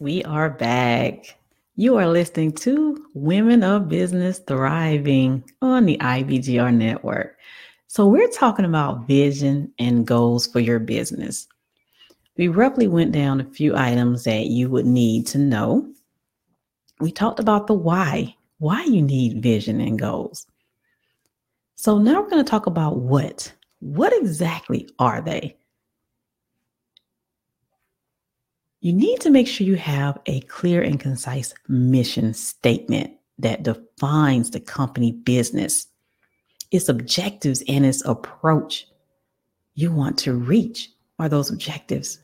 [0.00, 1.36] We are back.
[1.76, 7.36] You are listening to Women of Business Thriving on the IBGR network.
[7.86, 11.46] So, we're talking about vision and goals for your business.
[12.36, 15.88] We roughly went down a few items that you would need to know.
[16.98, 20.44] We talked about the why, why you need vision and goals.
[21.76, 23.52] So, now we're going to talk about what.
[23.78, 25.56] What exactly are they?
[28.84, 34.50] You need to make sure you have a clear and concise mission statement that defines
[34.50, 35.86] the company business,
[36.70, 38.86] its objectives, and its approach.
[39.74, 42.18] You want to reach are those objectives.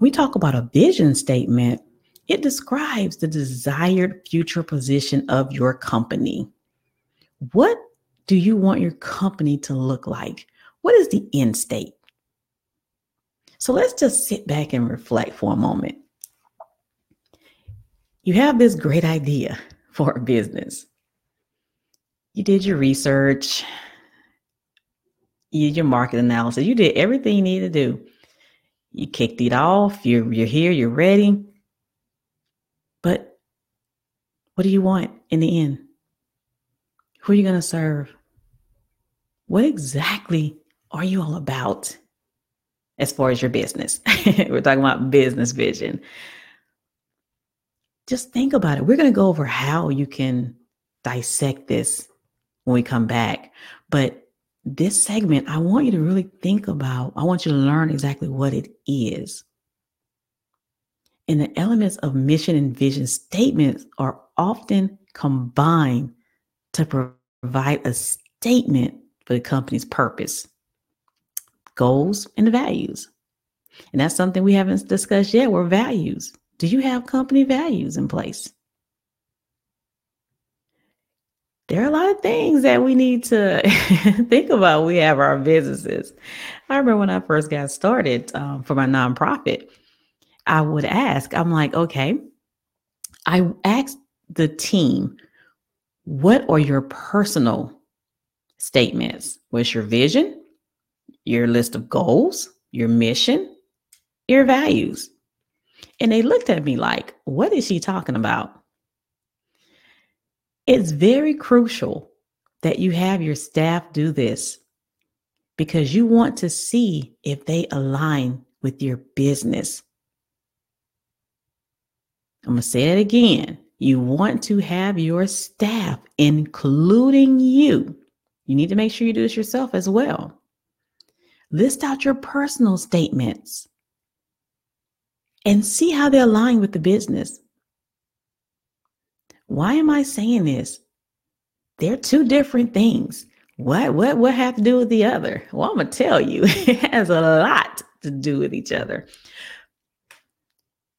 [0.00, 1.80] We talk about a vision statement,
[2.26, 6.48] it describes the desired future position of your company.
[7.52, 7.78] What
[8.26, 10.48] do you want your company to look like?
[10.80, 11.94] What is the end state?
[13.60, 15.96] So let's just sit back and reflect for a moment.
[18.22, 19.58] You have this great idea
[19.92, 20.86] for a business.
[22.32, 23.64] You did your research,
[25.50, 28.06] you did your market analysis, you did everything you needed to do.
[28.92, 31.44] You kicked it off, you're, you're here, you're ready.
[33.02, 33.38] But
[34.54, 35.80] what do you want in the end?
[37.20, 38.14] Who are you going to serve?
[39.48, 40.56] What exactly
[40.90, 41.96] are you all about?
[43.00, 44.00] As far as your business.
[44.26, 46.00] We're talking about business vision.
[48.06, 48.86] Just think about it.
[48.86, 50.54] We're going to go over how you can
[51.02, 52.08] dissect this
[52.64, 53.52] when we come back.
[53.88, 54.28] But
[54.64, 58.28] this segment, I want you to really think about, I want you to learn exactly
[58.28, 59.44] what it is.
[61.26, 66.12] And the elements of mission and vision statements are often combined
[66.72, 68.94] to provide a statement
[69.24, 70.48] for the company's purpose
[71.80, 73.08] goals, and values.
[73.92, 76.30] And that's something we haven't discussed yet were values.
[76.58, 78.52] Do you have company values in place?
[81.68, 83.62] There are a lot of things that we need to
[84.28, 84.84] think about.
[84.84, 86.12] We have our businesses.
[86.68, 89.70] I remember when I first got started um, for my nonprofit,
[90.46, 92.18] I would ask, I'm like, okay,
[93.24, 93.98] I asked
[94.28, 95.16] the team,
[96.04, 97.72] what are your personal
[98.58, 99.38] statements?
[99.48, 100.39] What's your vision?
[101.24, 103.54] Your list of goals, your mission,
[104.28, 105.10] your values.
[105.98, 108.52] And they looked at me like, what is she talking about?
[110.66, 112.10] It's very crucial
[112.62, 114.58] that you have your staff do this
[115.56, 119.82] because you want to see if they align with your business.
[122.44, 123.58] I'm going to say it again.
[123.78, 127.96] You want to have your staff, including you.
[128.46, 130.39] You need to make sure you do this yourself as well.
[131.52, 133.68] List out your personal statements
[135.44, 137.40] and see how they align with the business.
[139.46, 140.78] Why am I saying this?
[141.78, 143.26] They're two different things.
[143.56, 145.42] What what what have to do with the other?
[145.52, 149.06] Well, I'm gonna tell you, it has a lot to do with each other.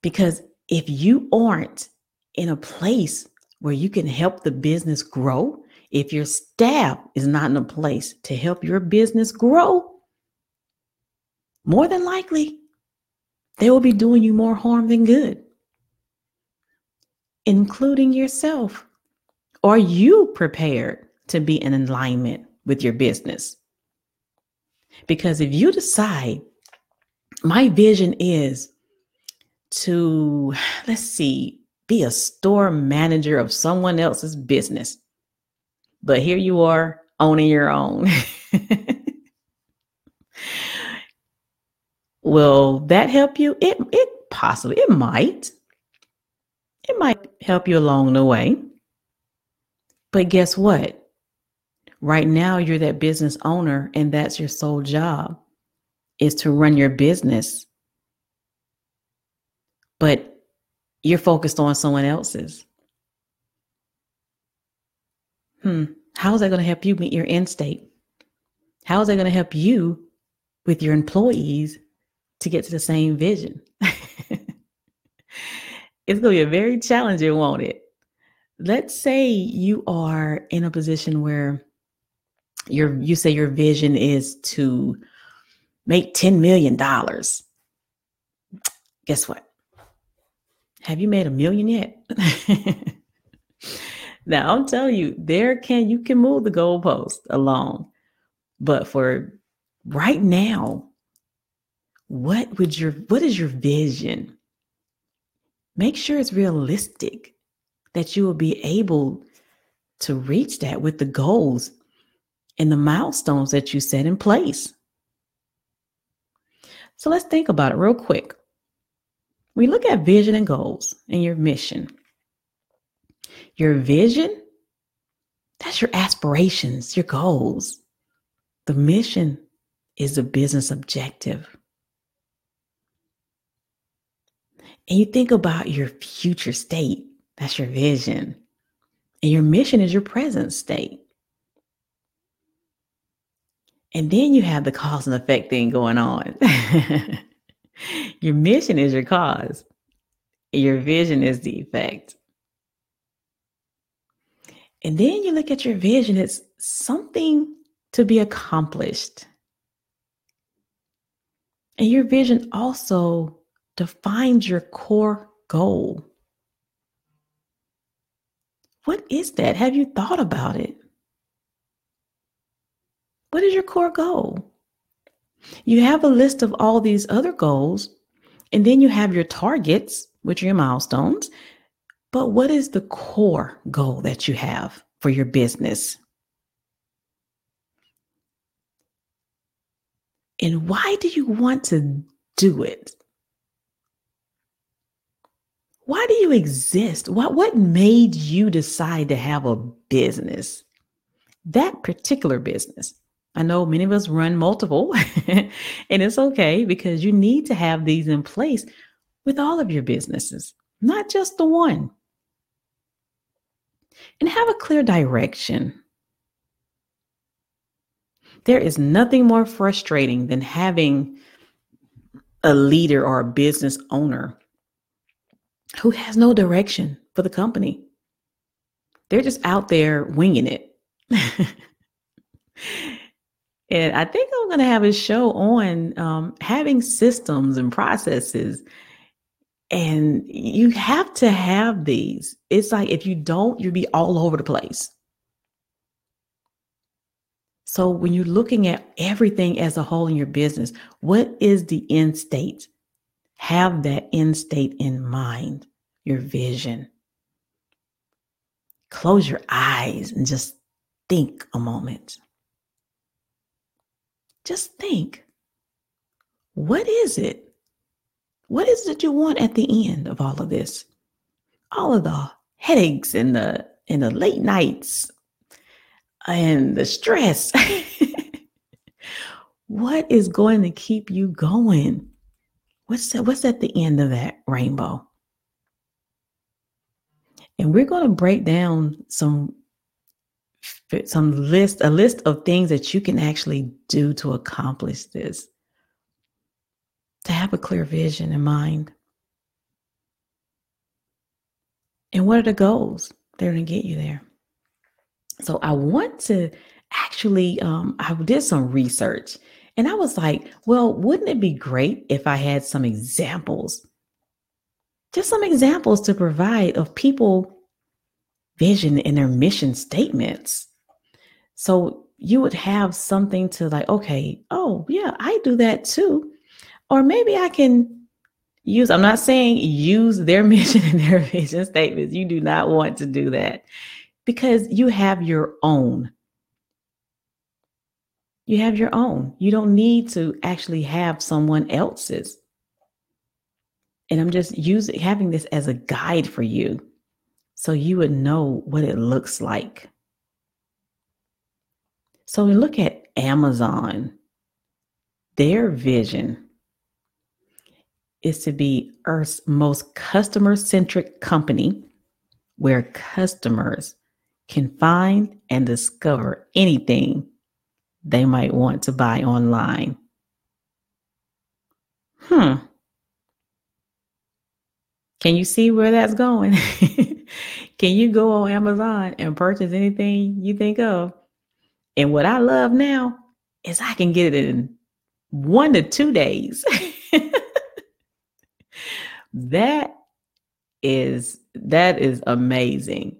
[0.01, 1.89] Because if you aren't
[2.35, 3.27] in a place
[3.59, 8.15] where you can help the business grow, if your staff is not in a place
[8.23, 9.90] to help your business grow,
[11.65, 12.57] more than likely,
[13.57, 15.43] they will be doing you more harm than good,
[17.45, 18.85] including yourself.
[19.63, 23.57] Are you prepared to be in alignment with your business?
[25.07, 26.41] Because if you decide,
[27.43, 28.71] my vision is
[29.71, 30.53] to,
[30.87, 34.97] let's see, be a store manager of someone else's business.
[36.03, 38.07] But here you are owning your own.
[42.23, 43.57] Will that help you?
[43.61, 45.51] It it possibly it might.
[46.87, 48.57] It might help you along the way.
[50.11, 50.97] But guess what?
[52.01, 55.39] Right now you're that business owner and that's your sole job
[56.19, 57.65] is to run your business.
[59.99, 60.43] But
[61.03, 62.65] you're focused on someone else's.
[65.61, 65.85] Hmm.
[66.15, 67.87] How is that going to help you meet your end state?
[68.85, 70.03] How is that going to help you
[70.65, 71.77] with your employees
[72.41, 73.61] to get to the same vision.
[73.81, 74.41] it's
[76.07, 77.81] going to be a very challenging, won't it?
[78.59, 81.63] Let's say you are in a position where
[82.67, 84.95] your you say your vision is to
[85.87, 87.43] make 10 million dollars.
[89.07, 89.47] Guess what?
[90.81, 91.97] Have you made a million yet?
[94.25, 97.89] now I'll tell you, there can you can move the goalpost along.
[98.59, 99.33] But for
[99.85, 100.90] right now,
[102.11, 104.37] what would your what is your vision
[105.77, 107.35] make sure it's realistic
[107.93, 109.23] that you will be able
[109.99, 111.71] to reach that with the goals
[112.57, 114.73] and the milestones that you set in place.
[116.97, 118.35] So let's think about it real quick.
[119.55, 121.87] We look at vision and goals and your mission.
[123.55, 124.41] Your vision,
[125.59, 127.79] that's your aspirations, your goals.
[128.67, 129.37] The mission
[129.95, 131.57] is a business objective.
[134.91, 137.05] And you think about your future state,
[137.37, 138.35] that's your vision.
[139.23, 140.99] And your mission is your present state.
[143.95, 146.37] And then you have the cause and effect thing going on.
[148.19, 149.63] your mission is your cause,
[150.51, 152.17] your vision is the effect.
[154.83, 157.47] And then you look at your vision, it's something
[157.93, 159.25] to be accomplished.
[161.77, 163.37] And your vision also
[163.77, 166.05] defines your core goal.
[168.85, 169.55] What is that?
[169.55, 170.75] Have you thought about it?
[173.31, 174.51] What is your core goal?
[175.65, 177.89] You have a list of all these other goals,
[178.51, 181.29] and then you have your targets, which are your milestones.
[182.11, 185.97] But what is the core goal that you have for your business?
[190.41, 192.03] And why do you want to
[192.35, 192.91] do it?
[195.91, 197.09] Why do you exist?
[197.09, 200.63] What, what made you decide to have a business?
[201.43, 202.93] That particular business.
[203.35, 204.95] I know many of us run multiple,
[205.27, 205.51] and
[205.89, 208.65] it's okay because you need to have these in place
[209.25, 211.91] with all of your businesses, not just the one.
[214.21, 215.77] And have a clear direction.
[218.45, 221.19] There is nothing more frustrating than having
[222.45, 224.37] a leader or a business owner
[225.79, 227.83] who has no direction for the company.
[229.09, 230.75] They're just out there winging it.
[233.69, 238.61] and I think I'm going to have a show on um, having systems and processes.
[239.69, 242.35] And you have to have these.
[242.49, 244.89] It's like if you don't, you'll be all over the place.
[247.65, 251.85] So when you're looking at everything as a whole in your business, what is the
[251.89, 252.67] end state?
[253.41, 255.65] Have that end state in mind,
[256.05, 256.87] your vision.
[258.91, 260.57] Close your eyes and just
[261.09, 262.19] think a moment.
[264.45, 265.25] Just think
[266.53, 267.51] what is it?
[268.47, 270.85] What is it you want at the end of all of this?
[271.71, 275.09] All of the headaches and the and the late nights
[276.27, 277.51] and the stress.
[279.65, 282.10] what is going to keep you going?
[282.91, 285.07] What's that, what's at the end of that rainbow?
[287.57, 289.55] And we're going to break down some
[291.05, 295.47] some list a list of things that you can actually do to accomplish this.
[297.23, 298.91] To have a clear vision in mind.
[302.11, 303.13] And what are the goals?
[303.37, 304.21] They're going to get you there.
[305.39, 306.51] So I want to
[306.91, 309.37] actually um, I did some research
[309.77, 313.85] and I was like, well, wouldn't it be great if I had some examples?
[315.13, 317.57] Just some examples to provide of people
[318.57, 320.67] vision and their mission statements.
[321.55, 326.31] So you would have something to like, okay, oh, yeah, I do that too.
[326.89, 328.07] Or maybe I can
[328.63, 332.13] use, I'm not saying use their mission and their vision statements.
[332.13, 333.65] You do not want to do that
[334.25, 336.11] because you have your own
[338.51, 339.33] you have your own.
[339.39, 342.37] You don't need to actually have someone else's.
[344.09, 346.85] And I'm just using having this as a guide for you
[347.55, 349.89] so you would know what it looks like.
[352.25, 354.17] So we look at Amazon.
[355.37, 356.49] Their vision
[358.21, 361.85] is to be Earth's most customer centric company
[362.57, 363.95] where customers
[364.49, 367.29] can find and discover anything
[368.03, 369.97] they might want to buy online.
[372.19, 372.55] Hmm.
[375.19, 376.53] Can you see where that's going?
[377.77, 381.13] Can you go on Amazon and purchase anything you think of?
[381.97, 383.17] And what I love now
[383.63, 384.75] is I can get it in
[385.29, 386.63] one to two days.
[389.33, 389.95] that
[390.81, 393.17] is that is amazing.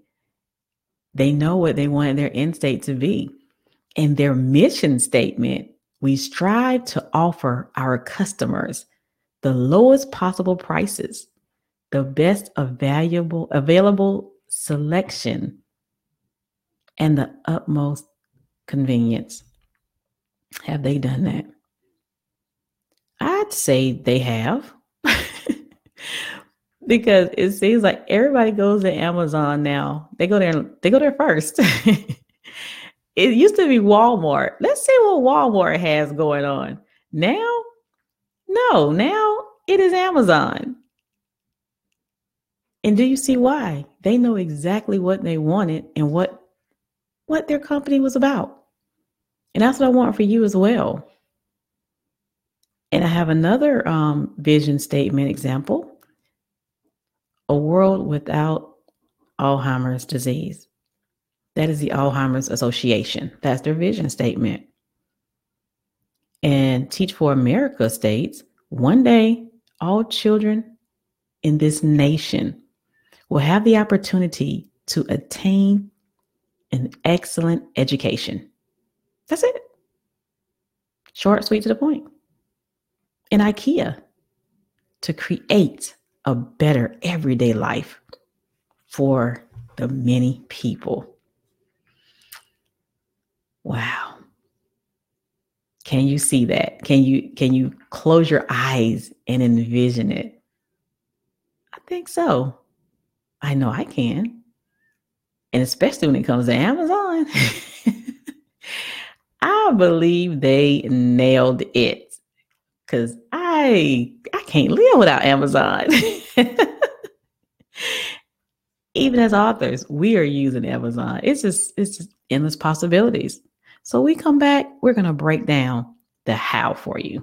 [1.14, 3.41] They know what they want their end state to be.
[3.96, 5.70] In their mission statement,
[6.00, 8.86] we strive to offer our customers
[9.42, 11.28] the lowest possible prices
[11.92, 15.60] the best available available selection
[16.98, 18.06] and the utmost
[18.68, 19.44] convenience.
[20.64, 21.46] Have they done that?
[23.20, 24.74] I'd say they have.
[26.88, 30.10] because it seems like everybody goes to Amazon now.
[30.18, 31.60] They go there they go there first.
[33.16, 34.52] it used to be Walmart.
[34.60, 36.80] Let's see what Walmart has going on.
[37.12, 37.64] Now,
[38.48, 39.38] no, now
[39.68, 40.78] it is Amazon.
[42.84, 43.86] And do you see why?
[44.02, 46.38] They know exactly what they wanted and what
[47.28, 48.64] what their company was about.
[49.54, 51.08] And that's what I want for you as well.
[52.92, 55.88] And I have another um, vision statement example
[57.48, 58.76] a world without
[59.40, 60.68] Alzheimer's disease.
[61.62, 63.32] That is the Alzheimer's Association.
[63.44, 64.66] That's their vision statement.
[66.42, 69.46] And Teach for America states one day,
[69.80, 70.76] all children
[71.44, 72.60] in this nation
[73.30, 75.92] will have the opportunity to attain
[76.72, 78.50] an excellent education.
[79.28, 79.62] That's it.
[81.14, 82.10] Short, sweet, to the point.
[83.30, 84.02] In IKEA,
[85.02, 88.02] to create a better everyday life
[88.88, 91.11] for the many people.
[93.64, 94.16] Wow.
[95.84, 96.84] Can you see that?
[96.84, 100.42] Can you can you close your eyes and envision it?
[101.74, 102.58] I think so.
[103.42, 104.44] I know I can.
[105.54, 107.26] And especially when it comes to Amazon.
[109.42, 112.14] I believe they nailed it
[112.88, 115.88] cuz I I can't live without Amazon.
[118.94, 121.20] Even as authors, we are using Amazon.
[121.24, 123.42] It's just it's just endless possibilities.
[123.84, 125.96] So we come back, we're going to break down
[126.26, 127.20] the how for you.